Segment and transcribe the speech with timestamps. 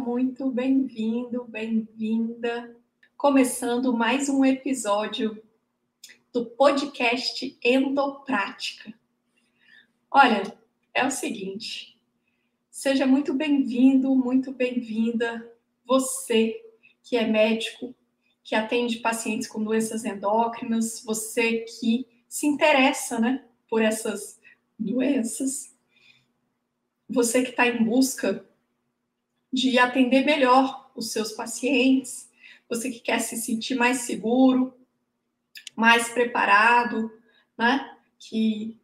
[0.00, 2.74] muito bem-vindo, bem-vinda.
[3.18, 5.42] Começando mais um episódio
[6.32, 8.94] do podcast Endoprática.
[10.10, 10.58] Olha,
[10.94, 12.00] é o seguinte,
[12.70, 15.46] seja muito bem-vindo, muito bem-vinda,
[15.84, 16.58] você
[17.02, 17.94] que é médico,
[18.42, 24.40] que atende pacientes com doenças endócrinas, você que se interessa, né, por essas
[24.78, 25.76] doenças,
[27.06, 28.48] você que está em busca
[29.52, 32.28] de atender melhor os seus pacientes,
[32.68, 34.72] você que quer se sentir mais seguro,
[35.74, 37.10] mais preparado,
[37.56, 37.96] né?
[38.18, 38.78] Que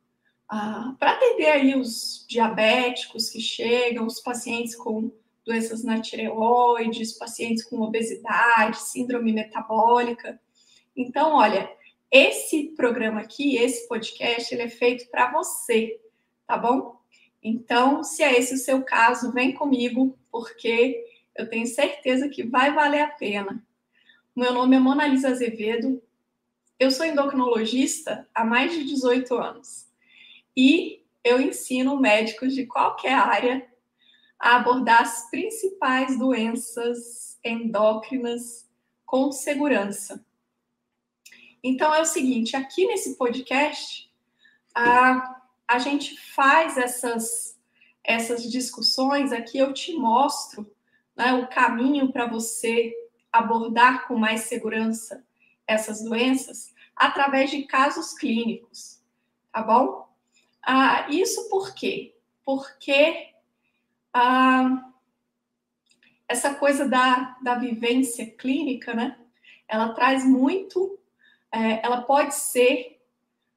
[0.49, 5.11] ah, para atender aí os diabéticos que chegam, os pacientes com
[5.45, 10.41] doenças na tireoide, os pacientes com obesidade, síndrome metabólica.
[10.97, 11.71] Então, olha,
[12.11, 16.01] esse programa aqui, esse podcast, ele é feito para você,
[16.47, 16.97] tá bom?
[17.43, 21.03] Então, se é esse o seu caso, vem comigo, porque
[21.35, 23.67] eu tenho certeza que vai valer a pena.
[24.35, 26.03] Meu nome é Mona Lisa Azevedo,
[26.79, 29.89] eu sou endocrinologista há mais de 18 anos
[30.55, 33.67] e eu ensino médicos de qualquer área
[34.39, 38.69] a abordar as principais doenças endócrinas
[39.07, 40.23] com segurança.
[41.65, 44.13] Então é o seguinte, aqui nesse podcast,
[44.75, 45.35] a
[45.69, 47.56] a gente faz essas,
[48.07, 50.73] essas discussões aqui, eu te mostro
[51.17, 52.95] né, o caminho para você
[53.33, 55.27] abordar com mais segurança
[55.67, 59.03] essas doenças através de casos clínicos,
[59.53, 60.09] tá bom?
[60.63, 62.15] Ah, isso por quê?
[62.45, 63.35] Porque
[64.15, 64.93] ah,
[66.29, 69.19] essa coisa da, da vivência clínica, né?
[69.67, 70.97] Ela traz muito,
[71.51, 73.01] é, ela pode ser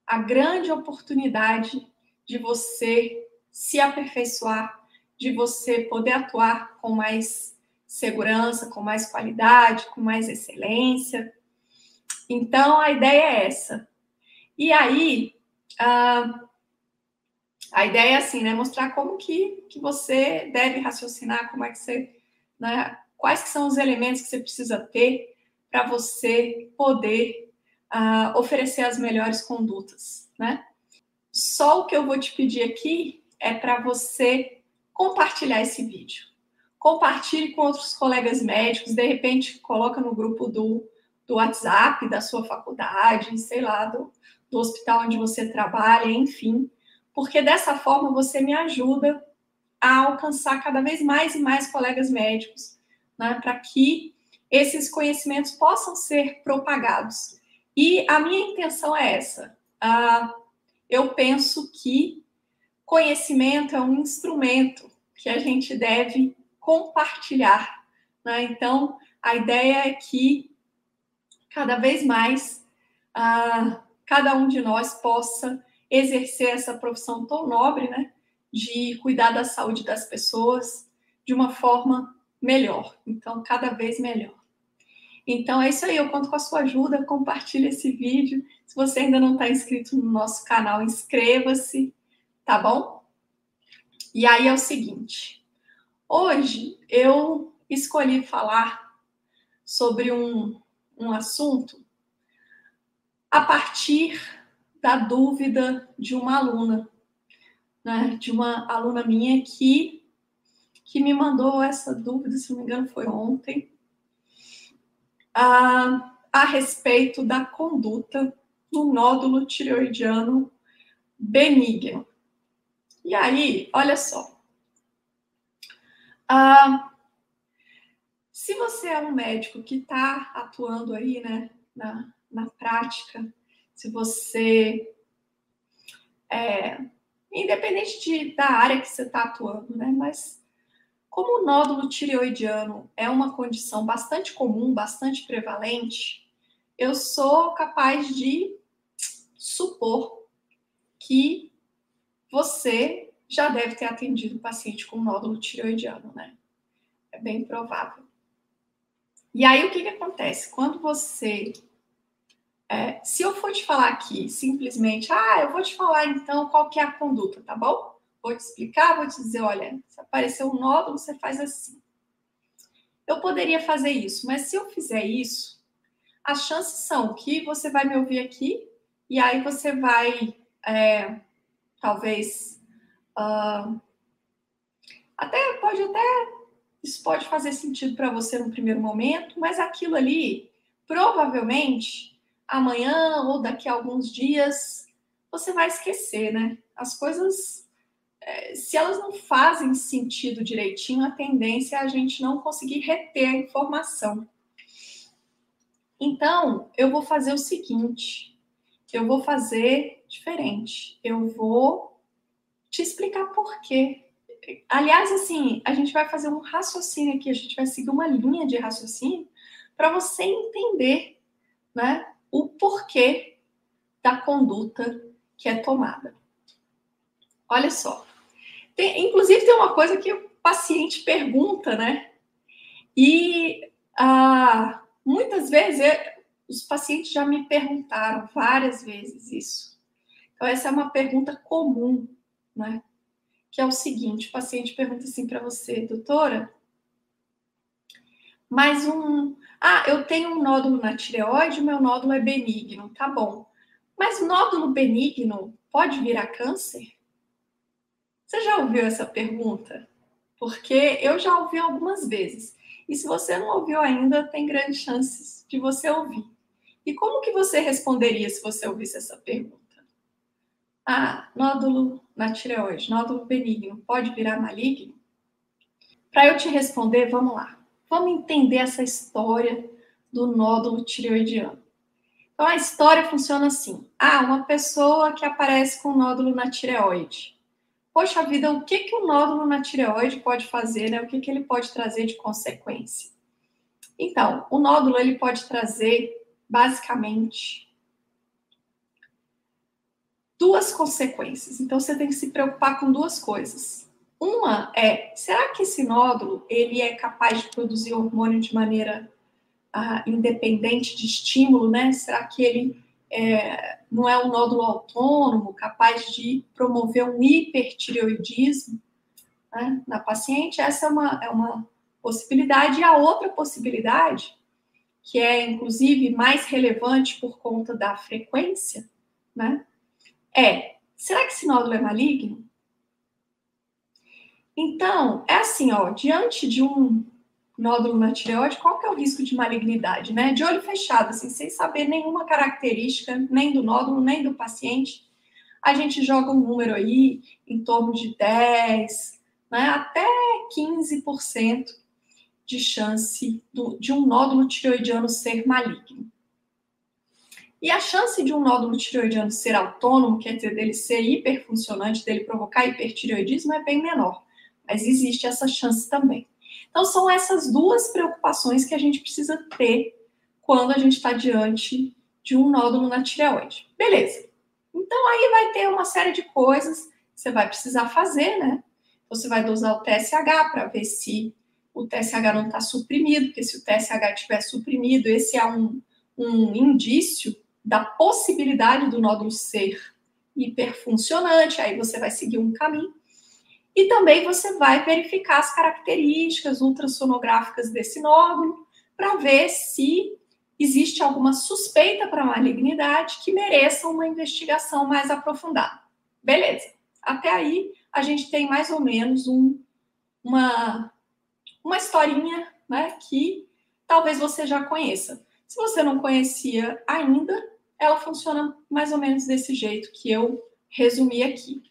[0.07, 1.87] a grande oportunidade
[2.25, 4.79] de você se aperfeiçoar,
[5.17, 11.33] de você poder atuar com mais segurança, com mais qualidade, com mais excelência.
[12.29, 13.87] Então, a ideia é essa.
[14.57, 15.35] E aí,
[15.79, 16.47] a,
[17.71, 18.53] a ideia é assim, né?
[18.53, 22.15] Mostrar como que, que você deve raciocinar, como é que você,
[22.59, 22.97] né?
[23.17, 25.35] Quais que são os elementos que você precisa ter
[25.69, 27.51] para você poder
[27.93, 30.65] uh, oferecer as melhores condutas, né?
[31.31, 34.61] Só o que eu vou te pedir aqui é para você
[34.93, 36.25] compartilhar esse vídeo.
[36.77, 40.87] Compartilhe com outros colegas médicos, de repente coloca no grupo do,
[41.27, 44.11] do WhatsApp da sua faculdade, sei lá, do,
[44.49, 46.69] do hospital onde você trabalha, enfim,
[47.13, 49.23] porque dessa forma você me ajuda
[49.79, 52.77] a alcançar cada vez mais e mais colegas médicos,
[53.17, 54.13] né, para que
[54.51, 57.39] esses conhecimentos possam ser propagados.
[57.75, 60.33] E a minha intenção é essa: uh,
[60.89, 62.23] eu penso que
[62.89, 67.85] conhecimento é um instrumento que a gente deve compartilhar.
[68.25, 68.45] Né?
[68.45, 70.49] Então, a ideia é que
[71.51, 72.65] cada vez mais
[73.15, 78.11] uh, cada um de nós possa exercer essa profissão tão nobre, né?
[78.51, 80.89] De cuidar da saúde das pessoas
[81.27, 82.97] de uma forma melhor.
[83.05, 84.33] Então, cada vez melhor.
[85.27, 88.43] Então é isso aí, eu conto com a sua ajuda, compartilhe esse vídeo.
[88.65, 91.93] Se você ainda não está inscrito no nosso canal, inscreva-se,
[92.49, 93.03] tá bom?
[94.11, 95.45] E aí é o seguinte,
[96.07, 98.97] hoje eu escolhi falar
[99.63, 100.59] sobre um,
[100.97, 101.79] um assunto
[103.29, 104.19] a partir
[104.81, 106.89] da dúvida de uma aluna,
[107.83, 108.17] né?
[108.19, 110.03] De uma aluna minha que,
[110.83, 113.71] que me mandou essa dúvida, se não me engano, foi ontem
[115.35, 118.35] a, a respeito da conduta
[118.73, 120.51] no nódulo tireoidiano
[121.15, 122.09] benigno.
[123.09, 124.39] E aí, olha só.
[126.27, 126.93] Ah,
[128.31, 133.25] se você é um médico que está atuando aí, né, na, na prática,
[133.73, 134.93] se você
[136.29, 136.79] é,
[137.33, 140.45] independente de, da área que você está atuando, né, mas
[141.09, 146.31] como o nódulo tireoidiano é uma condição bastante comum, bastante prevalente,
[146.77, 148.55] eu sou capaz de
[149.35, 150.27] supor
[150.99, 151.48] que
[152.31, 156.35] você já deve ter atendido um paciente com nódulo tireoidiano, né?
[157.11, 158.03] É bem provável.
[159.33, 160.49] E aí, o que, que acontece?
[160.49, 161.53] Quando você.
[162.67, 166.69] É, se eu for te falar aqui simplesmente, ah, eu vou te falar então qual
[166.69, 167.97] que é a conduta, tá bom?
[168.21, 171.81] Vou te explicar, vou te dizer, olha, se aparecer um nódulo, você faz assim.
[173.07, 175.59] Eu poderia fazer isso, mas se eu fizer isso,
[176.23, 178.69] as chances são que você vai me ouvir aqui
[179.09, 181.19] e aí você vai, é,
[181.79, 182.61] talvez,
[183.17, 183.79] uh,
[185.17, 186.27] até pode até
[186.83, 190.51] Isso pode fazer sentido para você no primeiro momento, mas aquilo ali,
[190.87, 194.87] provavelmente, amanhã ou daqui a alguns dias,
[195.31, 196.57] você vai esquecer, né?
[196.75, 197.67] As coisas,
[198.21, 203.27] é, se elas não fazem sentido direitinho, a tendência é a gente não conseguir reter
[203.27, 204.27] a informação.
[205.99, 208.39] Então, eu vou fazer o seguinte:
[208.93, 210.99] eu vou fazer diferente.
[211.03, 211.99] Eu vou
[212.69, 214.05] te explicar por quê.
[214.67, 218.47] Aliás, assim, a gente vai fazer um raciocínio aqui, a gente vai seguir uma linha
[218.47, 219.27] de raciocínio
[219.77, 221.17] para você entender,
[221.73, 223.37] né, o porquê
[224.03, 225.05] da conduta
[225.37, 226.15] que é tomada.
[227.47, 228.05] Olha só.
[228.75, 232.11] Tem, inclusive, tem uma coisa que o paciente pergunta, né?
[232.95, 239.78] E ah, muitas vezes eu, os pacientes já me perguntaram várias vezes isso.
[240.39, 242.07] Então, essa é uma pergunta comum,
[242.55, 242.81] né?
[243.51, 246.49] Que é o seguinte: o paciente pergunta assim para você, doutora,
[248.49, 249.35] mais um.
[249.59, 253.51] Ah, eu tenho um nódulo na tireoide, meu nódulo é benigno, tá bom.
[253.97, 256.93] Mas nódulo benigno pode virar câncer?
[258.25, 259.89] Você já ouviu essa pergunta?
[260.39, 262.55] Porque eu já ouvi algumas vezes.
[262.87, 266.23] E se você não ouviu ainda, tem grandes chances de você ouvir.
[266.85, 269.58] E como que você responderia se você ouvisse essa pergunta?
[270.91, 274.95] Ah, nódulo na tireoide, nódulo benigno, pode virar maligno?
[276.11, 277.59] Para eu te responder, vamos lá.
[277.87, 279.69] Vamos entender essa história
[280.11, 281.59] do nódulo tireoidiano.
[282.33, 283.87] Então, a história funciona assim.
[283.99, 287.37] Ah, uma pessoa que aparece com nódulo na tireoide.
[287.93, 291.03] Poxa vida, o que, que o nódulo na tireoide pode fazer, né?
[291.03, 293.11] O que, que ele pode trazer de consequência?
[293.99, 297.68] Então, o nódulo ele pode trazer, basicamente,
[300.39, 301.59] duas consequências.
[301.59, 303.89] Então, você tem que se preocupar com duas coisas.
[304.19, 309.11] Uma é, será que esse nódulo ele é capaz de produzir hormônio de maneira
[309.71, 311.91] ah, independente de estímulo, né?
[311.91, 318.79] Será que ele é, não é um nódulo autônomo, capaz de promover um hipertireoidismo
[319.53, 320.59] né, na paciente?
[320.59, 321.67] Essa é uma, é uma
[322.01, 322.79] possibilidade.
[322.79, 324.35] E a outra possibilidade,
[325.01, 328.89] que é inclusive mais relevante por conta da frequência,
[329.35, 329.65] né,
[330.35, 332.43] é: será que esse nódulo é maligno?
[334.55, 337.05] Então, é assim, ó, diante de um
[337.57, 340.33] nódulo na tireoide, qual que é o risco de malignidade, né?
[340.33, 345.09] De olho fechado, assim, sem saber nenhuma característica, nem do nódulo, nem do paciente,
[345.61, 349.19] a gente joga um número aí em torno de 10,
[349.51, 350.05] né, até
[350.57, 351.65] 15%
[352.45, 356.09] de chance do, de um nódulo tireoidiano ser maligno.
[357.61, 362.23] E a chance de um nódulo tireoidiano ser autônomo, quer dizer, dele ser hiperfuncionante, dele
[362.23, 364.23] provocar hipertireoidismo, é bem menor.
[364.67, 366.25] Mas existe essa chance também.
[366.69, 369.93] Então, são essas duas preocupações que a gente precisa ter
[370.41, 373.67] quando a gente está diante de um nódulo na tireoide.
[373.77, 374.29] Beleza.
[374.73, 378.63] Então, aí vai ter uma série de coisas que você vai precisar fazer, né?
[379.09, 381.35] Você vai dosar o TSH para ver se
[381.73, 385.81] o TSH não está suprimido, porque se o TSH estiver suprimido, esse é um,
[386.17, 387.35] um indício
[387.69, 389.79] da possibilidade do nódulo ser
[390.35, 392.91] hiperfuncionante, aí você vai seguir um caminho.
[393.75, 398.67] E também você vai verificar as características ultrassonográficas desse nódulo
[398.97, 400.17] para ver se
[400.57, 405.79] existe alguma suspeita para malignidade que mereça uma investigação mais aprofundada.
[406.23, 406.73] Beleza.
[407.03, 409.61] Até aí a gente tem mais ou menos um,
[410.23, 410.91] uma,
[411.63, 413.47] uma historinha né, que
[413.85, 415.23] talvez você já conheça.
[415.47, 421.23] Se você não conhecia ainda, ela funciona mais ou menos desse jeito que eu resumi
[421.23, 421.63] aqui.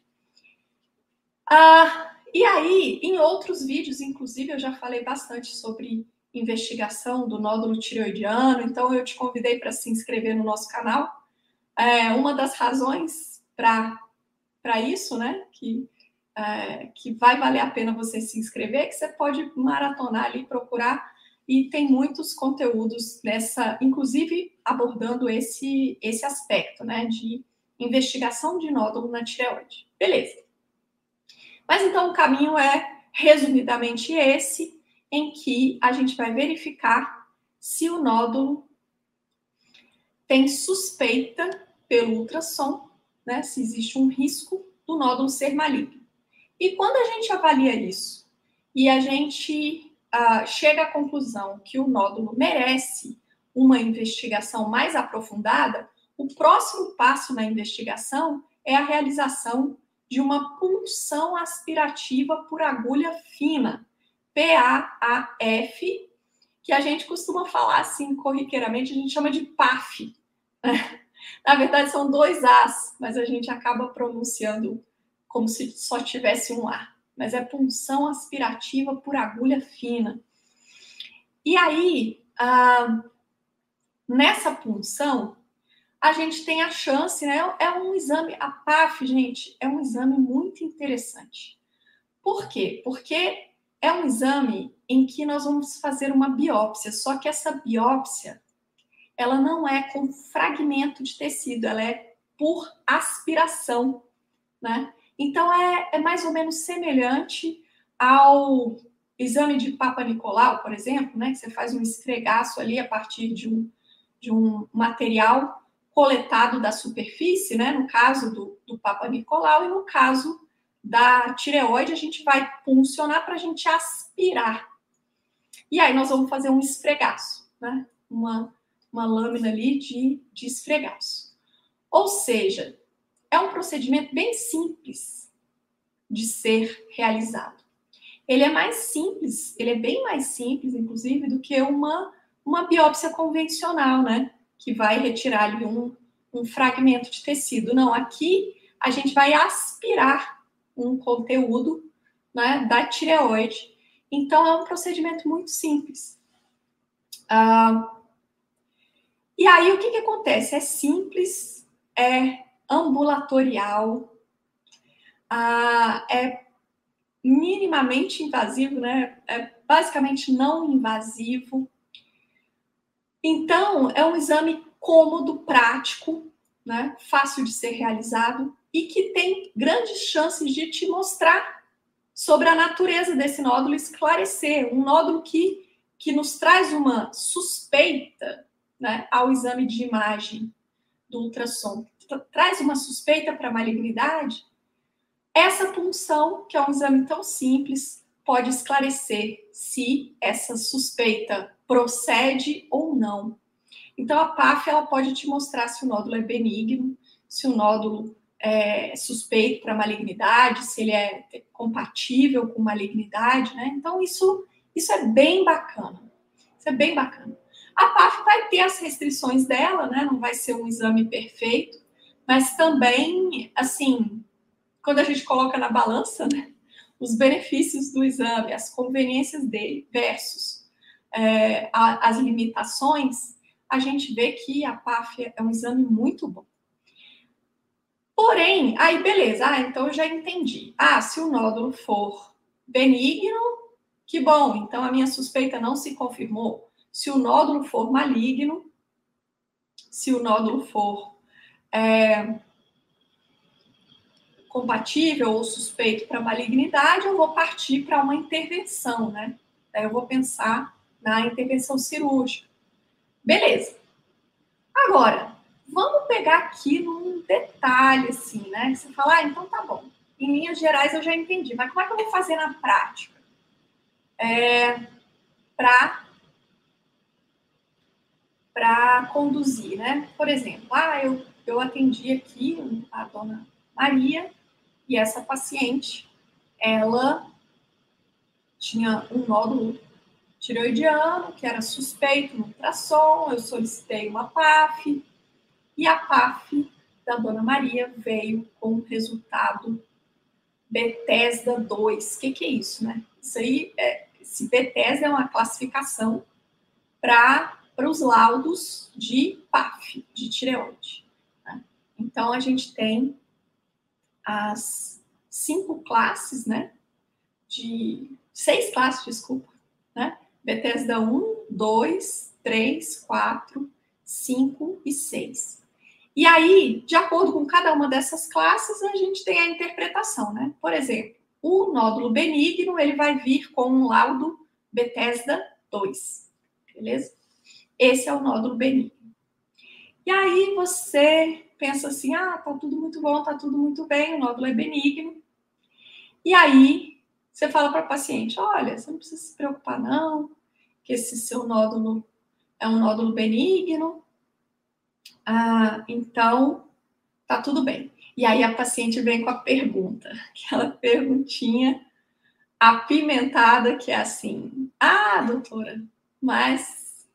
[1.48, 7.78] Ah, e aí, em outros vídeos, inclusive, eu já falei bastante sobre investigação do nódulo
[7.78, 11.10] tireoidiano, então eu te convidei para se inscrever no nosso canal.
[11.76, 15.88] É, uma das razões para isso, né, que,
[16.36, 20.44] é, que vai valer a pena você se inscrever, é que você pode maratonar ali,
[20.44, 21.12] procurar,
[21.46, 27.44] e tem muitos conteúdos nessa, inclusive abordando esse, esse aspecto, né, de
[27.78, 29.86] investigação de nódulo na tireoide.
[29.98, 30.36] Beleza.
[31.66, 38.02] Mas então o caminho é resumidamente esse, em que a gente vai verificar se o
[38.02, 38.68] nódulo
[40.26, 42.90] tem suspeita pelo ultrassom,
[43.24, 46.00] né, se existe um risco do nódulo ser maligno.
[46.60, 48.28] E quando a gente avalia isso
[48.74, 53.18] e a gente uh, chega à conclusão que o nódulo merece
[53.58, 59.76] uma investigação mais aprofundada, o próximo passo na investigação é a realização
[60.08, 63.84] de uma punção aspirativa por agulha fina
[64.32, 66.08] P-A-A-F,
[66.62, 70.14] que a gente costuma falar assim corriqueiramente, a gente chama de PAF.
[71.44, 74.84] Na verdade, são dois As, mas a gente acaba pronunciando
[75.26, 76.88] como se só tivesse um A.
[77.16, 80.20] Mas é punção aspirativa por agulha fina.
[81.44, 83.02] E aí, ah,
[84.08, 85.36] nessa punção,
[86.00, 87.38] a gente tem a chance, né?
[87.58, 91.58] É um exame, a PAF, gente, é um exame muito interessante.
[92.22, 92.80] Por quê?
[92.84, 93.48] Porque
[93.80, 98.40] é um exame em que nós vamos fazer uma biópsia, só que essa biópsia,
[99.16, 104.02] ela não é com fragmento de tecido, ela é por aspiração,
[104.62, 104.92] né?
[105.18, 107.62] Então é, é mais ou menos semelhante
[107.98, 108.76] ao
[109.18, 111.30] exame de Papa Nicolau, por exemplo, né?
[111.30, 113.68] Que você faz um esfregaço ali a partir de um,
[114.20, 117.72] de um material coletado da superfície, né?
[117.72, 120.46] No caso do, do Papa Nicolau e no caso
[120.82, 124.68] da tireoide, a gente vai funcionar para a gente aspirar.
[125.70, 127.86] E aí nós vamos fazer um esfregaço, né?
[128.08, 128.54] Uma,
[128.92, 131.36] uma lâmina ali de, de esfregaço.
[131.90, 132.78] Ou seja,
[133.30, 135.30] é um procedimento bem simples
[136.10, 137.62] de ser realizado.
[138.26, 142.12] Ele é mais simples, ele é bem mais simples, inclusive, do que uma,
[142.48, 144.30] uma biópsia convencional, né?
[144.58, 145.94] que vai retirar ali um,
[146.32, 147.74] um fragmento de tecido.
[147.74, 150.42] Não, aqui a gente vai aspirar
[150.76, 151.90] um conteúdo
[152.34, 153.74] né, da tireoide.
[154.10, 156.18] Então, é um procedimento muito simples.
[157.28, 157.94] Ah,
[159.36, 160.54] e aí, o que, que acontece?
[160.54, 164.16] É simples, é ambulatorial,
[165.30, 166.46] ah, é
[167.22, 169.18] minimamente invasivo, né?
[169.26, 171.70] É basicamente não invasivo.
[173.30, 176.32] Então, é um exame cômodo, prático,
[176.64, 176.96] né?
[176.98, 181.62] fácil de ser realizado e que tem grandes chances de te mostrar
[182.14, 185.68] sobre a natureza desse nódulo, esclarecer um nódulo que,
[185.98, 188.46] que nos traz uma suspeita
[188.80, 190.50] né, ao exame de imagem
[191.06, 191.86] do ultrassom,
[192.32, 194.46] traz uma suspeita para malignidade.
[195.34, 202.96] Essa punção, que é um exame tão simples, pode esclarecer se essa suspeita procede ou
[202.96, 203.38] não.
[203.96, 206.96] Então, a PAF ela pode te mostrar se o nódulo é benigno,
[207.28, 213.74] se o nódulo é suspeito para malignidade, se ele é compatível com malignidade, né?
[213.76, 216.00] Então, isso, isso é bem bacana.
[216.58, 217.36] Isso é bem bacana.
[217.76, 220.04] A PAF vai ter as restrições dela, né?
[220.04, 221.78] Não vai ser um exame perfeito,
[222.26, 224.24] mas também, assim,
[224.82, 226.52] quando a gente coloca na balança, né?
[226.98, 230.57] Os benefícios do exame, as conveniências dele versus
[231.14, 233.36] é, a, as limitações,
[233.68, 236.44] a gente vê que a PAF é um exame muito bom.
[238.14, 240.74] Porém, aí beleza, ah, então eu já entendi.
[240.76, 242.34] Ah, se o nódulo for
[242.66, 243.38] benigno,
[244.06, 246.68] que bom, então a minha suspeita não se confirmou.
[246.90, 248.72] Se o nódulo for maligno,
[249.90, 251.16] se o nódulo for
[251.70, 252.40] é,
[254.48, 259.38] compatível ou suspeito para malignidade, eu vou partir para uma intervenção, né?
[259.74, 262.48] Eu vou pensar na intervenção cirúrgica.
[263.24, 263.76] Beleza.
[264.74, 265.36] Agora,
[265.66, 268.74] vamos pegar aqui num detalhe, assim, né?
[268.74, 269.84] Você fala, ah, então tá bom.
[270.18, 273.14] Em linhas gerais eu já entendi, mas como é que eu vou fazer na prática?
[274.18, 274.80] É,
[275.56, 276.04] para
[278.52, 280.08] para conduzir, né?
[280.16, 284.32] Por exemplo, ah, eu, eu atendi aqui a dona Maria
[284.88, 286.08] e essa paciente,
[286.58, 287.24] ela
[288.58, 289.78] tinha um nódulo
[290.48, 295.04] tiroidiano, que era suspeito no ultrassom, eu solicitei uma PAF,
[295.76, 296.72] e a PAF
[297.04, 299.82] da Dona Maria veio com o resultado
[300.70, 302.16] Bethesda 2.
[302.16, 303.04] O que, que é isso, né?
[303.20, 306.24] Isso aí, é, esse Bethesda é uma classificação
[306.98, 311.04] para os laudos de PAF, de tireoide.
[311.44, 311.62] Né?
[311.98, 313.14] Então, a gente tem
[314.24, 316.72] as cinco classes, né?
[317.46, 319.52] De seis classes, desculpa,
[319.94, 320.16] né?
[320.48, 323.70] Bethesda 1, 2, 3, 4,
[324.02, 325.62] 5 e 6.
[326.16, 330.54] E aí, de acordo com cada uma dessas classes, a gente tem a interpretação, né?
[330.58, 334.38] Por exemplo, o nódulo benigno, ele vai vir com um laudo
[334.72, 335.38] Bethesda
[335.70, 336.32] 2,
[336.74, 337.12] beleza?
[337.78, 339.14] Esse é o nódulo benigno.
[340.06, 344.18] E aí você pensa assim, ah, tá tudo muito bom, tá tudo muito bem, o
[344.18, 345.22] nódulo é benigno.
[346.24, 346.96] E aí
[347.30, 350.37] você fala para a paciente, olha, você não precisa se preocupar não,
[350.88, 352.02] que esse seu nódulo
[352.58, 354.02] é um nódulo benigno,
[355.24, 356.66] ah, então
[357.26, 357.92] tá tudo bem.
[358.16, 361.86] E aí a paciente vem com a pergunta, aquela perguntinha
[362.58, 365.84] apimentada que é assim: "Ah, doutora,
[366.22, 367.06] mas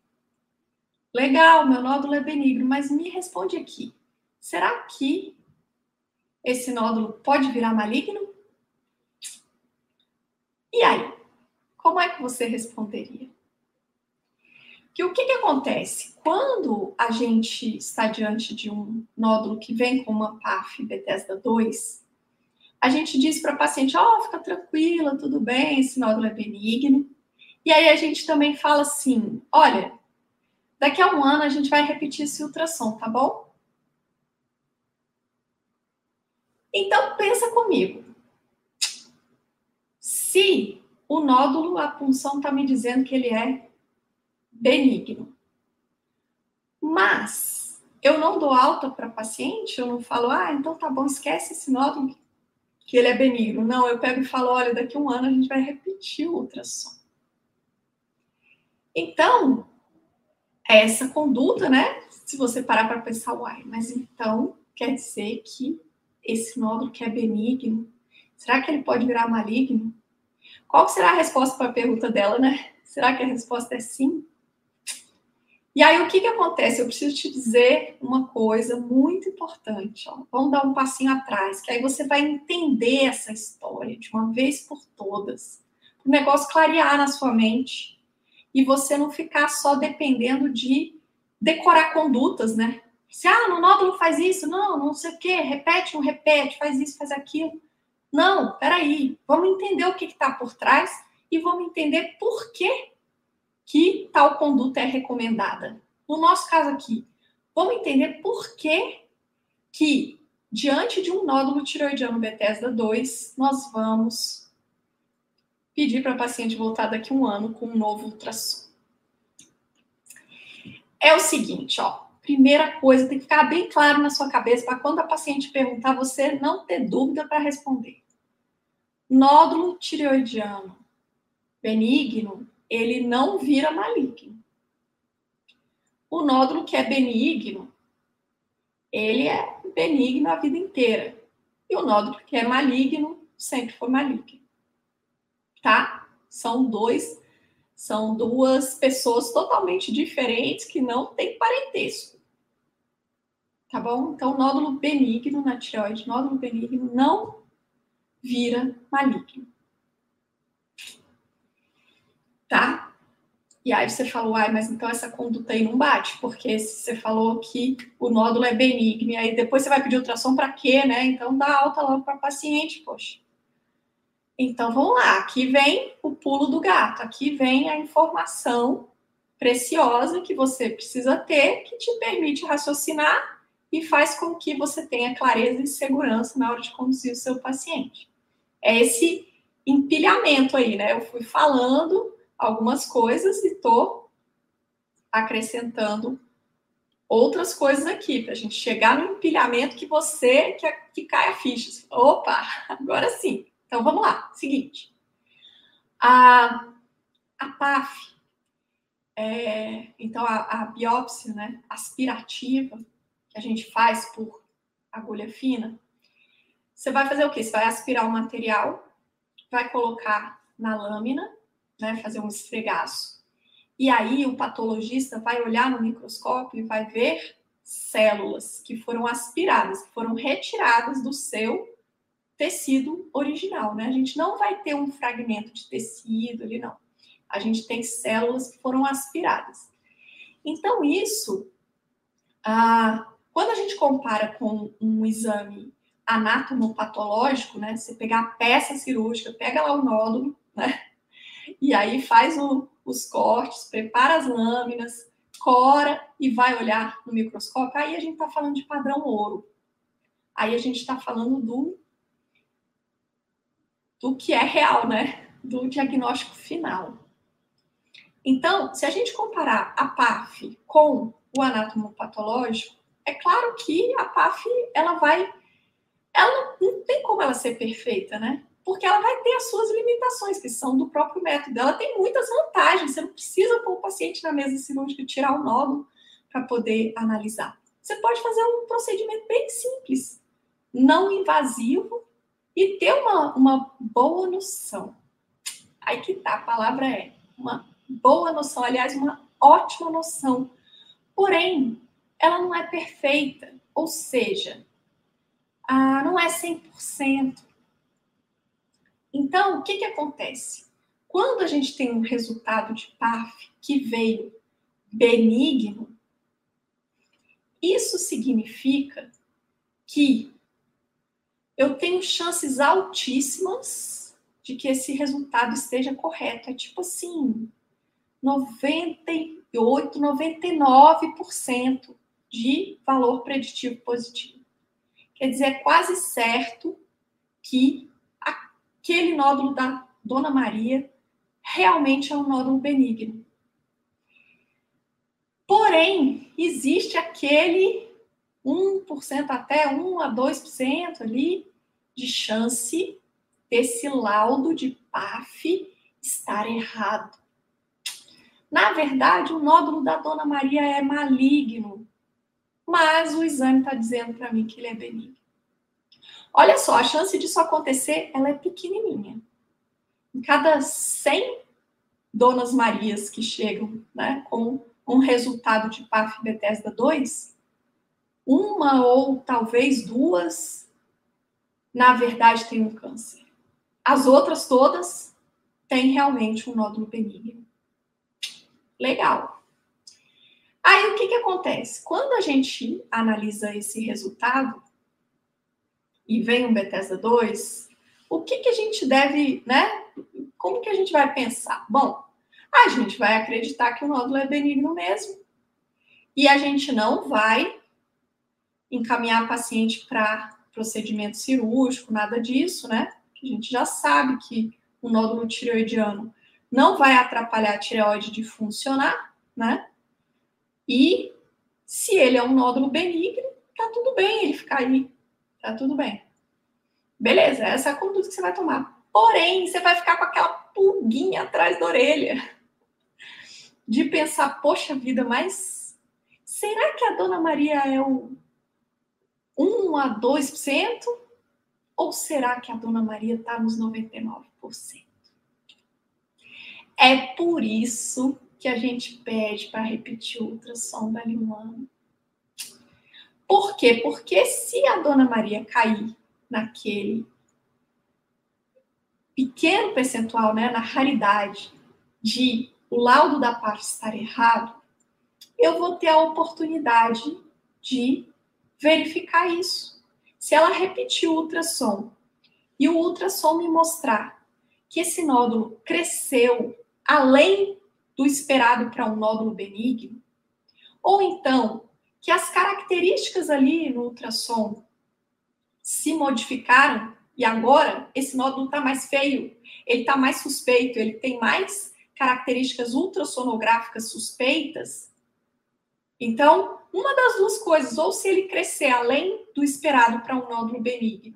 [1.11, 3.91] legal, meu nódulo é benigno, mas me responde aqui.
[4.39, 5.35] Será que
[6.43, 8.21] esse nódulo pode virar maligno?"
[10.71, 11.11] E aí,
[11.75, 13.32] como é que você responderia?
[14.93, 16.13] Que o que, que acontece?
[16.23, 22.03] Quando a gente está diante de um nódulo que vem com uma PAF Bethesda 2,
[22.79, 26.33] a gente diz para a paciente, ó, oh, fica tranquila, tudo bem, esse nódulo é
[26.33, 27.09] benigno.
[27.65, 29.97] E aí a gente também fala assim, olha,
[30.77, 33.51] daqui a um ano a gente vai repetir esse ultrassom, tá bom?
[36.73, 38.03] Então pensa comigo.
[39.99, 43.69] Se o nódulo, a punção está me dizendo que ele é
[44.63, 45.35] benigno.
[46.81, 51.51] Mas eu não dou alta para paciente, eu não falo, ah, então tá bom, esquece
[51.51, 52.15] esse nódulo
[52.85, 53.63] que ele é benigno.
[53.65, 56.35] Não, eu pego e falo, olha, daqui a um ano a gente vai repetir o
[56.35, 56.91] ultrassom.
[58.95, 59.67] Então,
[60.69, 62.01] é essa conduta, né?
[62.09, 65.81] Se você parar para pensar, uai, mas então quer dizer que
[66.23, 67.91] esse nódulo que é benigno,
[68.37, 69.93] será que ele pode virar maligno?
[70.67, 72.71] Qual será a resposta para a pergunta dela, né?
[72.83, 74.25] Será que a resposta é sim?
[75.75, 76.79] E aí, o que, que acontece?
[76.79, 80.07] Eu preciso te dizer uma coisa muito importante.
[80.07, 80.23] Ó.
[80.31, 84.61] Vamos dar um passinho atrás, que aí você vai entender essa história de uma vez
[84.61, 85.63] por todas.
[86.05, 87.99] O negócio clarear na sua mente
[88.53, 90.95] e você não ficar só dependendo de
[91.41, 92.81] decorar condutas, né?
[93.09, 96.79] Se, ah, no nódulo faz isso, não, não sei o quê, repete, não repete, faz
[96.79, 97.59] isso, faz aquilo.
[98.11, 100.91] Não, peraí, vamos entender o que está por trás
[101.31, 102.92] e vamos entender por que
[103.65, 105.81] que tal conduta é recomendada.
[106.07, 107.07] No nosso caso aqui,
[107.55, 109.01] vamos entender por que
[109.71, 110.19] que,
[110.51, 114.51] diante de um nódulo tiroidiano Bethesda 2, nós vamos
[115.73, 118.67] pedir para a paciente voltar daqui a um ano com um novo ultrassom.
[120.99, 122.03] É o seguinte, ó.
[122.21, 125.93] Primeira coisa, tem que ficar bem claro na sua cabeça para quando a paciente perguntar,
[125.93, 128.01] você não ter dúvida para responder.
[129.09, 130.77] Nódulo tireoidiano
[131.61, 134.37] benigno ele não vira maligno.
[136.09, 137.71] O nódulo que é benigno,
[138.91, 141.17] ele é benigno a vida inteira.
[141.69, 144.39] E o nódulo que é maligno sempre foi maligno.
[145.61, 146.07] Tá?
[146.29, 147.21] São dois,
[147.75, 152.19] são duas pessoas totalmente diferentes que não têm parentesco.
[153.69, 154.13] Tá bom?
[154.13, 157.43] Então, nódulo benigno na tireoide, nódulo benigno não
[158.21, 159.52] vira maligno
[162.53, 162.93] tá?
[163.65, 167.39] E aí você falou, ai, mas então essa conduta aí não bate, porque você falou
[167.39, 171.03] que o nódulo é benigno, e aí depois você vai pedir ultrassom para quê, né?
[171.05, 173.17] Então dá alta logo para paciente, poxa.
[174.37, 178.89] Então vamos lá, aqui vem o pulo do gato, aqui vem a informação
[179.39, 185.15] preciosa que você precisa ter, que te permite raciocinar e faz com que você tenha
[185.15, 188.07] clareza e segurança na hora de conduzir o seu paciente.
[188.61, 189.27] É esse
[189.65, 190.91] empilhamento aí, né?
[190.91, 194.09] Eu fui falando algumas coisas e tô
[195.11, 196.19] acrescentando
[197.07, 201.35] outras coisas aqui, para a gente chegar no empilhamento que você que, que cai a
[201.35, 201.85] ficha.
[201.89, 203.45] Opa, agora sim.
[203.67, 204.31] Então vamos lá.
[204.33, 204.93] Seguinte.
[205.99, 206.67] A,
[207.39, 208.13] a PAF,
[209.15, 212.77] é, então a, a biópsia né, aspirativa
[213.29, 214.43] que a gente faz por
[214.91, 215.79] agulha fina,
[216.73, 217.43] você vai fazer o quê?
[217.43, 218.87] Você vai aspirar o material,
[219.51, 221.31] vai colocar na lâmina
[221.79, 223.23] né, fazer um esfregaço.
[223.77, 229.83] E aí o patologista vai olhar no microscópio e vai ver células que foram aspiradas,
[229.83, 231.67] que foram retiradas do seu
[232.37, 233.87] tecido original, né?
[233.87, 236.75] A gente não vai ter um fragmento de tecido ali, não.
[237.29, 239.71] A gente tem células que foram aspiradas.
[240.45, 241.47] Então, isso,
[242.43, 245.73] ah, quando a gente compara com um exame
[246.05, 247.75] anatomopatológico, né?
[247.75, 250.79] Você pegar a peça cirúrgica, pega lá o nódulo, né?
[251.63, 257.79] E aí faz o, os cortes, prepara as lâminas, cora e vai olhar no microscópio.
[257.79, 259.47] Aí a gente está falando de padrão ouro.
[260.35, 261.79] Aí a gente está falando do,
[264.01, 265.29] do que é real, né?
[265.41, 266.97] Do diagnóstico final.
[268.25, 274.43] Então, se a gente comparar a PAF com o anatomopatológico, é claro que a PAF
[274.75, 275.33] ela vai,
[276.13, 278.45] ela não tem como ela ser perfeita, né?
[278.63, 281.59] Porque ela vai ter as suas limitações, que são do próprio método.
[281.59, 285.39] Ela tem muitas vantagens, você não precisa pôr o paciente na mesa cirúrgica e tirar
[285.39, 285.87] o nódulo
[286.31, 287.59] para poder analisar.
[287.81, 290.21] Você pode fazer um procedimento bem simples,
[290.73, 292.03] não invasivo
[292.55, 294.95] e ter uma, uma boa noção.
[295.81, 300.49] Aí que tá, a palavra é uma boa noção, aliás, uma ótima noção.
[301.13, 301.81] Porém,
[302.17, 304.65] ela não é perfeita, ou seja,
[305.67, 307.37] ah, não é 100%.
[309.13, 310.65] Então, o que, que acontece?
[311.07, 314.33] Quando a gente tem um resultado de PAF que veio
[314.91, 315.95] benigno,
[317.61, 319.11] isso significa
[319.85, 320.33] que
[321.55, 326.49] eu tenho chances altíssimas de que esse resultado esteja correto.
[326.49, 327.47] É tipo assim,
[328.21, 331.95] 98, 99%
[332.29, 334.43] de valor preditivo positivo.
[335.13, 336.75] Quer dizer, é quase certo
[337.41, 337.89] que
[338.83, 340.91] aquele nódulo da Dona Maria
[341.41, 343.25] realmente é um nódulo benigno.
[345.47, 347.87] Porém, existe aquele
[348.45, 351.49] 1% até 1 a 2% ali
[351.95, 352.99] de chance
[353.49, 357.17] desse laudo de PAF estar errado.
[358.51, 361.87] Na verdade, o nódulo da Dona Maria é maligno,
[362.67, 365.22] mas o exame está dizendo para mim que ele é benigno.
[366.33, 369.21] Olha só, a chance disso acontecer, ela é pequenininha.
[370.13, 371.43] Em cada 100
[372.13, 377.35] Donas Marias que chegam né, com um resultado de PAF Bethesda 2,
[378.25, 380.69] uma ou talvez duas,
[381.73, 383.25] na verdade, tem um câncer.
[383.83, 385.15] As outras todas
[385.67, 387.45] têm realmente um nódulo benigno.
[388.79, 389.43] Legal.
[390.63, 391.83] Aí o que, que acontece?
[391.83, 394.61] Quando a gente analisa esse resultado
[396.07, 397.69] e vem um Bethesda 2,
[398.09, 399.83] o que, que a gente deve, né?
[400.37, 401.65] Como que a gente vai pensar?
[401.69, 402.03] Bom,
[402.53, 405.17] a gente vai acreditar que o nódulo é benigno mesmo
[406.15, 407.59] e a gente não vai
[408.69, 412.93] encaminhar paciente para procedimento cirúrgico, nada disso, né?
[413.21, 416.13] A gente já sabe que o nódulo tireoidiano
[416.51, 419.67] não vai atrapalhar a tireoide de funcionar, né?
[420.67, 421.11] E
[421.65, 424.91] se ele é um nódulo benigno, tá tudo bem ele ficar aí,
[425.43, 426.01] tá tudo bem.
[426.97, 428.81] Beleza, essa é a conduta que você vai tomar.
[428.93, 432.15] Porém, você vai ficar com aquela pulguinha atrás da orelha
[433.67, 435.77] de pensar, poxa vida, mas
[436.23, 438.15] será que a Dona Maria é o
[439.37, 440.79] 1 a 2%?
[441.75, 444.23] Ou será que a Dona Maria está nos 99%?
[446.77, 451.65] É por isso que a gente pede para repetir o ultrassom da Limana.
[453.33, 453.79] Por quê?
[453.81, 455.97] Porque se a Dona Maria cair
[456.29, 457.03] naquele
[459.15, 461.51] pequeno percentual, né, na raridade
[461.99, 464.53] de o laudo da parte estar errado,
[465.35, 467.01] eu vou ter a oportunidade
[467.59, 468.07] de
[468.61, 469.83] verificar isso.
[470.19, 471.91] Se ela repetir o ultrassom
[472.59, 474.23] e o ultrassom me mostrar
[474.69, 477.57] que esse nódulo cresceu além
[477.97, 479.99] do esperado para um nódulo benigno,
[480.83, 481.63] ou então
[482.03, 484.63] que as características ali no ultrassom
[485.61, 489.35] se modificaram e agora esse nódulo está mais feio,
[489.65, 494.93] ele está mais suspeito, ele tem mais características ultrassonográficas suspeitas,
[496.05, 500.59] então, uma das duas coisas, ou se ele crescer além do esperado para um nódulo
[500.59, 501.15] benigno,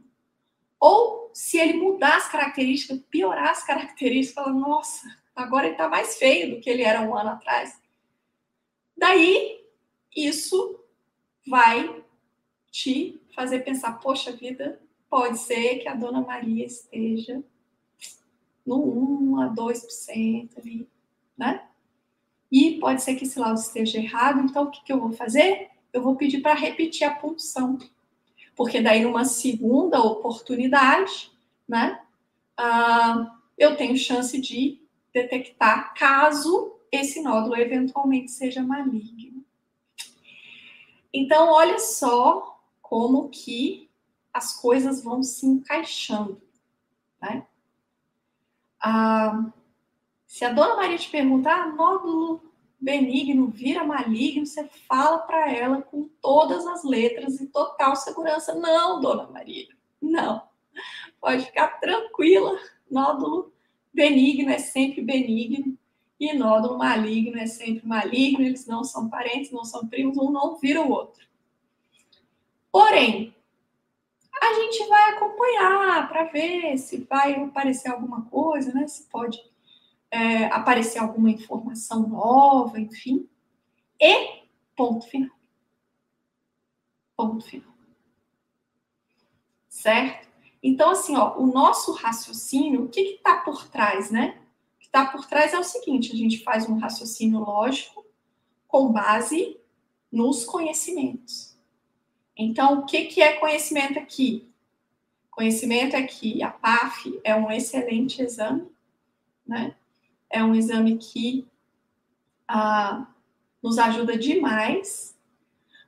[0.80, 6.18] ou se ele mudar as características, piorar as características, falar, nossa, agora ele está mais
[6.18, 7.78] feio do que ele era um ano atrás.
[8.96, 9.60] Daí,
[10.26, 10.80] isso
[11.48, 12.04] vai
[12.72, 17.44] te fazer pensar, poxa vida, pode ser que a Dona Maria esteja
[18.66, 20.88] no 1 a 2% ali,
[21.38, 21.64] né?
[22.52, 25.70] E pode ser que esse laudo esteja errado, então o que, que eu vou fazer?
[25.94, 27.78] Eu vou pedir para repetir a punção.
[28.56, 31.32] Porque daí, numa segunda oportunidade,
[31.68, 32.02] né,
[32.60, 34.82] uh, eu tenho chance de
[35.14, 39.37] detectar caso esse nódulo eventualmente seja maligno.
[41.14, 43.90] Então, olha só como que
[44.34, 46.42] as coisas vão se encaixando,
[47.22, 47.46] né?
[48.80, 49.52] Ah,
[50.26, 52.42] se a dona Maria te perguntar, ah, nódulo
[52.80, 58.54] benigno vira maligno, você fala para ela com todas as letras e total segurança.
[58.54, 59.68] Não, dona Maria,
[60.02, 60.44] não.
[61.20, 62.60] Pode ficar tranquila.
[62.90, 63.52] Nódulo
[63.94, 65.77] benigno é sempre benigno
[66.20, 68.46] e nódulo maligno é sempre maligno.
[68.46, 71.26] Eles não são parentes, não são primos, um não vira o outro.
[72.72, 73.36] Porém,
[74.42, 78.88] a gente vai acompanhar para ver se vai aparecer alguma coisa, né?
[78.88, 79.40] Se pode
[80.12, 83.28] é, aparecer alguma informação nova, enfim.
[84.00, 84.44] E
[84.76, 85.36] ponto final.
[87.16, 87.74] Ponto final.
[89.68, 90.28] Certo?
[90.62, 94.42] Então, assim, ó, o nosso raciocínio, o que está por trás, né?
[94.88, 98.06] Que está por trás é o seguinte: a gente faz um raciocínio lógico
[98.68, 99.60] com base
[100.12, 101.58] nos conhecimentos.
[102.36, 104.50] Então, o que, que é conhecimento aqui?
[105.32, 108.68] Conhecimento é que a PAF é um excelente exame,
[109.46, 109.76] né?
[110.30, 111.48] É um exame que
[112.48, 113.08] ah,
[113.62, 115.18] nos ajuda demais,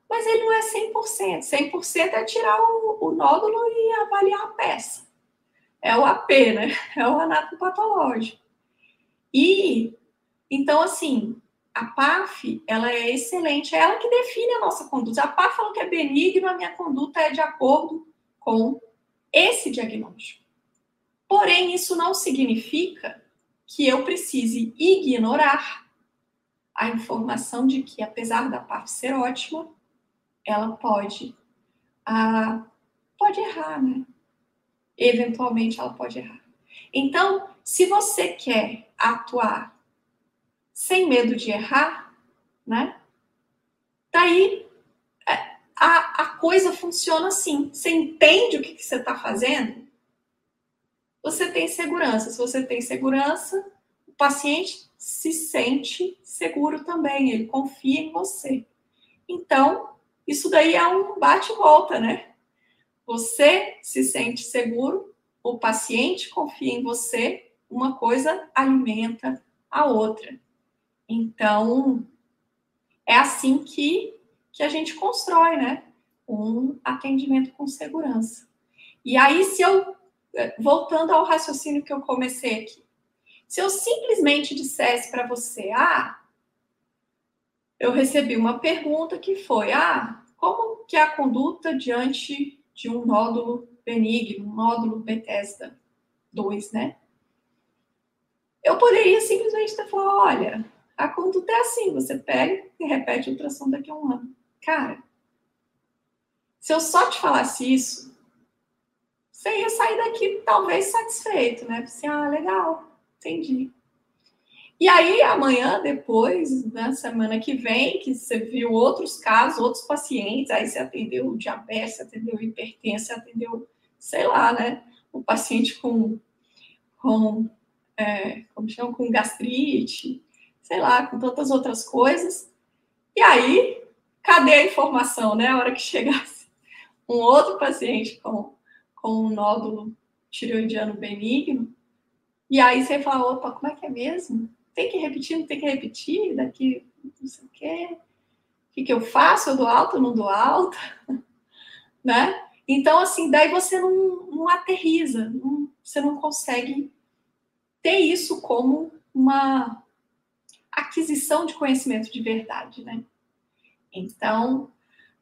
[0.10, 1.40] mas ele não é 100%.
[1.72, 5.08] 100% é tirar o, o nódulo e avaliar a peça.
[5.82, 6.76] É o AP, né?
[6.96, 8.49] É o anatomopatológico.
[9.34, 9.96] E,
[10.50, 11.39] então, assim,
[11.74, 15.22] a PAF, ela é excelente, é ela que define a nossa conduta.
[15.22, 18.08] A PAF fala que é benigno, a minha conduta é de acordo
[18.39, 18.82] com
[19.32, 20.44] esse diagnóstico.
[21.28, 23.24] Porém, isso não significa
[23.68, 25.88] que eu precise ignorar
[26.74, 29.70] a informação de que, apesar da PAF ser ótima,
[30.46, 31.36] ela pode,
[32.06, 32.65] ah,
[33.18, 34.06] pode errar, né?
[34.98, 36.42] Eventualmente ela pode errar.
[36.92, 39.80] Então, se você quer atuar
[40.74, 42.14] sem medo de errar,
[42.66, 43.00] né?
[44.12, 44.66] Daí
[45.28, 45.34] é,
[45.76, 47.70] a, a coisa funciona assim.
[47.70, 49.88] Você entende o que, que você está fazendo?
[51.22, 52.32] Você tem segurança.
[52.32, 53.66] Se você tem segurança,
[54.08, 58.66] o paciente se sente seguro também, ele confia em você.
[59.28, 59.96] Então,
[60.28, 62.34] isso daí é um bate-volta, né?
[63.06, 70.39] Você se sente seguro, o paciente confia em você, uma coisa alimenta a outra.
[71.08, 72.05] Então,
[73.05, 74.19] é assim que,
[74.51, 75.84] que a gente constrói, né?
[76.27, 78.47] Um atendimento com segurança.
[79.03, 79.95] E aí, se eu,
[80.36, 82.84] eh, voltando ao raciocínio que eu comecei aqui,
[83.47, 86.19] se eu simplesmente dissesse para você, ah,
[87.79, 93.05] eu recebi uma pergunta que foi, ah, como que é a conduta diante de um
[93.05, 95.79] nódulo benigno, um nódulo Bethesda
[96.32, 96.97] 2, né?
[98.69, 103.32] Eu poderia simplesmente ter falado, olha, a conduta é assim, você pega e repete o
[103.32, 104.36] ultrassom daqui a um ano.
[104.62, 105.01] Cara,
[106.60, 108.15] se eu só te falasse isso,
[109.32, 111.79] você ia sair daqui talvez satisfeito, né?
[111.79, 113.71] Assim, ah, legal, entendi.
[114.79, 120.51] E aí, amanhã, depois, na semana que vem, que você viu outros casos, outros pacientes,
[120.51, 124.84] aí você atendeu diabetes, você atendeu hipertensão, você atendeu, sei lá, né?
[125.12, 126.19] O paciente com,
[127.01, 127.49] com
[128.00, 130.24] é, como chama, com gastrite,
[130.62, 132.50] sei lá, com tantas outras coisas.
[133.16, 133.84] E aí,
[134.24, 135.48] cadê a informação, né?
[135.48, 136.48] A hora que chegasse
[137.08, 138.54] um outro paciente com,
[138.96, 139.94] com um nódulo
[140.32, 141.74] tireoidiano benigno,
[142.50, 144.50] e aí você fala, opa, como é que é mesmo?
[144.74, 147.90] Tem que repetir, não tem que repetir, daqui não sei o quê.
[147.92, 149.50] O que, que eu faço?
[149.50, 150.78] Eu dou alta, eu não dou alta?
[152.04, 152.48] né?
[152.68, 156.92] Então, assim, daí você não, não aterriza, não, você não consegue
[157.82, 159.84] ter isso como uma,
[160.80, 163.04] aquisição de conhecimento de verdade, né?
[163.94, 164.72] Então,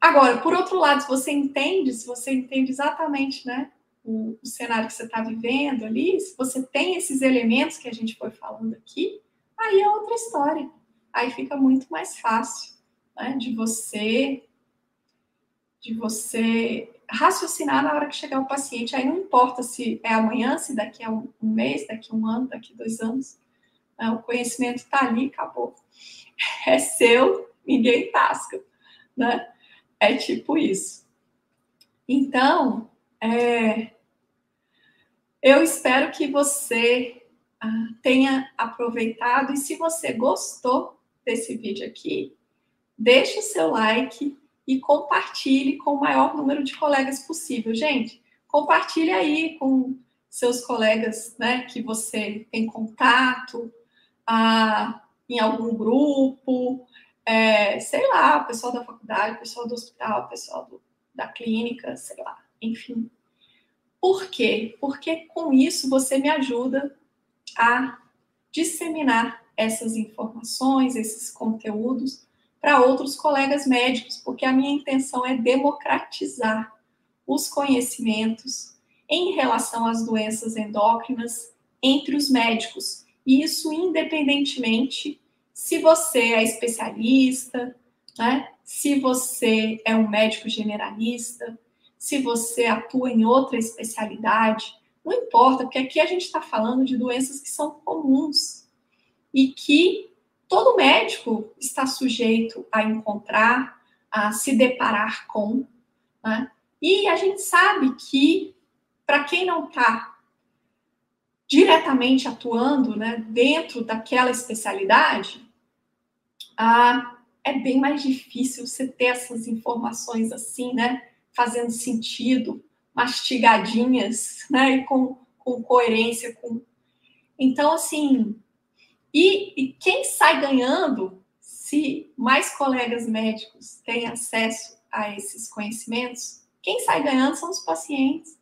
[0.00, 3.72] agora, por outro lado, se você entende, se você entende exatamente, né,
[4.04, 7.92] o, o cenário que você está vivendo ali, se você tem esses elementos que a
[7.92, 9.20] gente foi falando aqui,
[9.58, 10.70] aí é outra história.
[11.12, 12.74] Aí fica muito mais fácil,
[13.16, 14.44] né, de você
[15.80, 18.94] de você raciocinar na hora que chegar o paciente.
[18.94, 22.48] Aí não importa se é amanhã, se daqui a um, mês, daqui a um ano,
[22.48, 23.38] daqui a dois anos
[23.98, 24.10] né?
[24.10, 25.74] O conhecimento está ali, acabou.
[26.68, 28.62] É seu, ninguém tasca,
[29.16, 29.52] né?
[29.98, 31.04] É tipo isso.
[32.06, 32.88] Então,
[33.20, 33.90] é,
[35.42, 37.26] eu espero que você
[37.60, 42.36] ah, tenha aproveitado e se você gostou desse vídeo aqui,
[42.96, 47.74] deixe o seu like e compartilhe com o maior número de colegas possível.
[47.74, 53.72] Gente, compartilhe aí com seus colegas, né, que você tem contato,
[54.26, 56.86] a, em algum grupo,
[57.24, 60.82] é, sei lá, pessoal da faculdade, pessoal do hospital, pessoal do,
[61.14, 63.10] da clínica, sei lá, enfim.
[63.98, 64.76] Por quê?
[64.78, 66.94] Porque com isso você me ajuda
[67.56, 67.98] a
[68.52, 72.27] disseminar essas informações, esses conteúdos
[72.60, 76.72] para outros colegas médicos, porque a minha intenção é democratizar
[77.26, 78.74] os conhecimentos
[79.08, 85.20] em relação às doenças endócrinas entre os médicos, isso independentemente
[85.52, 87.74] se você é especialista,
[88.18, 88.48] né?
[88.64, 91.58] se você é um médico generalista,
[91.98, 94.72] se você atua em outra especialidade,
[95.04, 98.68] não importa, porque aqui a gente está falando de doenças que são comuns
[99.32, 100.07] e que
[100.48, 103.80] todo médico está sujeito a encontrar,
[104.10, 105.66] a se deparar com.
[106.24, 106.50] Né?
[106.80, 108.56] E a gente sabe que,
[109.06, 110.16] para quem não está
[111.46, 115.46] diretamente atuando né, dentro daquela especialidade,
[116.56, 124.76] ah, é bem mais difícil você ter essas informações assim, né, fazendo sentido, mastigadinhas, né,
[124.76, 126.34] e com, com coerência.
[126.34, 126.60] Com...
[127.38, 128.36] Então, assim,
[129.12, 136.80] e, e quem sai ganhando se mais colegas médicos têm acesso a esses conhecimentos, quem
[136.80, 138.38] sai ganhando são os pacientes,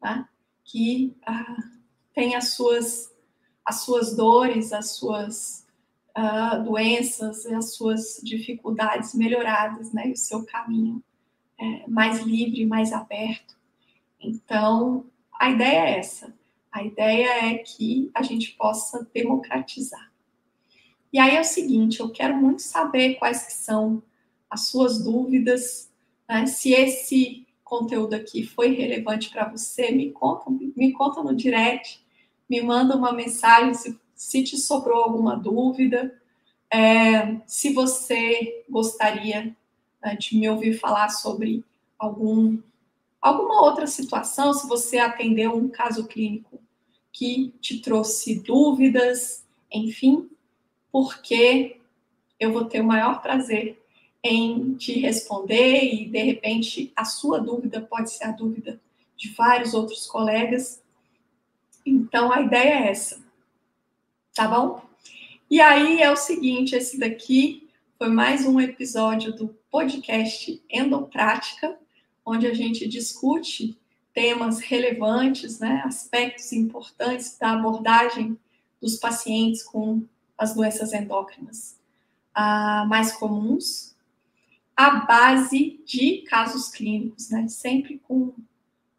[0.00, 0.28] tá?
[0.64, 1.56] que ah,
[2.14, 3.10] têm as suas,
[3.64, 5.66] as suas dores, as suas
[6.16, 10.08] uh, doenças, as suas dificuldades melhoradas, né?
[10.08, 11.02] E o seu caminho
[11.58, 13.56] é, mais livre, mais aberto.
[14.20, 15.06] Então,
[15.38, 16.34] a ideia é essa.
[16.78, 20.12] A ideia é que a gente possa democratizar.
[21.12, 24.00] E aí é o seguinte, eu quero muito saber quais que são
[24.48, 25.90] as suas dúvidas,
[26.28, 26.46] né?
[26.46, 32.00] se esse conteúdo aqui foi relevante para você, me conta, me conta no direct,
[32.48, 36.16] me manda uma mensagem se, se te sobrou alguma dúvida,
[36.72, 39.56] é, se você gostaria
[40.00, 41.64] né, de me ouvir falar sobre
[41.98, 42.56] algum,
[43.20, 46.67] alguma outra situação, se você atendeu um caso clínico
[47.18, 50.30] que te trouxe dúvidas, enfim,
[50.92, 51.80] porque
[52.38, 53.76] eu vou ter o maior prazer
[54.22, 58.80] em te responder e de repente a sua dúvida pode ser a dúvida
[59.16, 60.80] de vários outros colegas.
[61.84, 63.20] Então a ideia é essa.
[64.32, 64.80] Tá bom?
[65.50, 71.76] E aí é o seguinte, esse daqui foi mais um episódio do podcast Endoprática,
[72.24, 73.76] onde a gente discute
[74.18, 78.36] temas relevantes, né, aspectos importantes da abordagem
[78.82, 80.02] dos pacientes com
[80.36, 81.78] as doenças endócrinas
[82.34, 83.94] ah, mais comuns,
[84.76, 88.32] à base de casos clínicos, né, sempre com,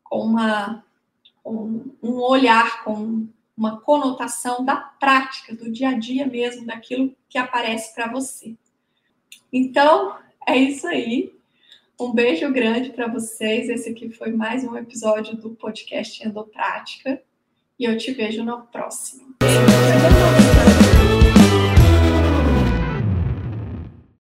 [0.05, 0.85] com, uma,
[1.43, 3.27] com um olhar, com
[3.57, 8.55] uma conotação da prática, do dia a dia mesmo, daquilo que aparece para você.
[9.51, 11.37] Então, é isso aí.
[11.99, 13.67] Um beijo grande para vocês.
[13.67, 17.21] Esse aqui foi mais um episódio do podcast Endoprática
[17.77, 19.28] e eu te vejo no próximo.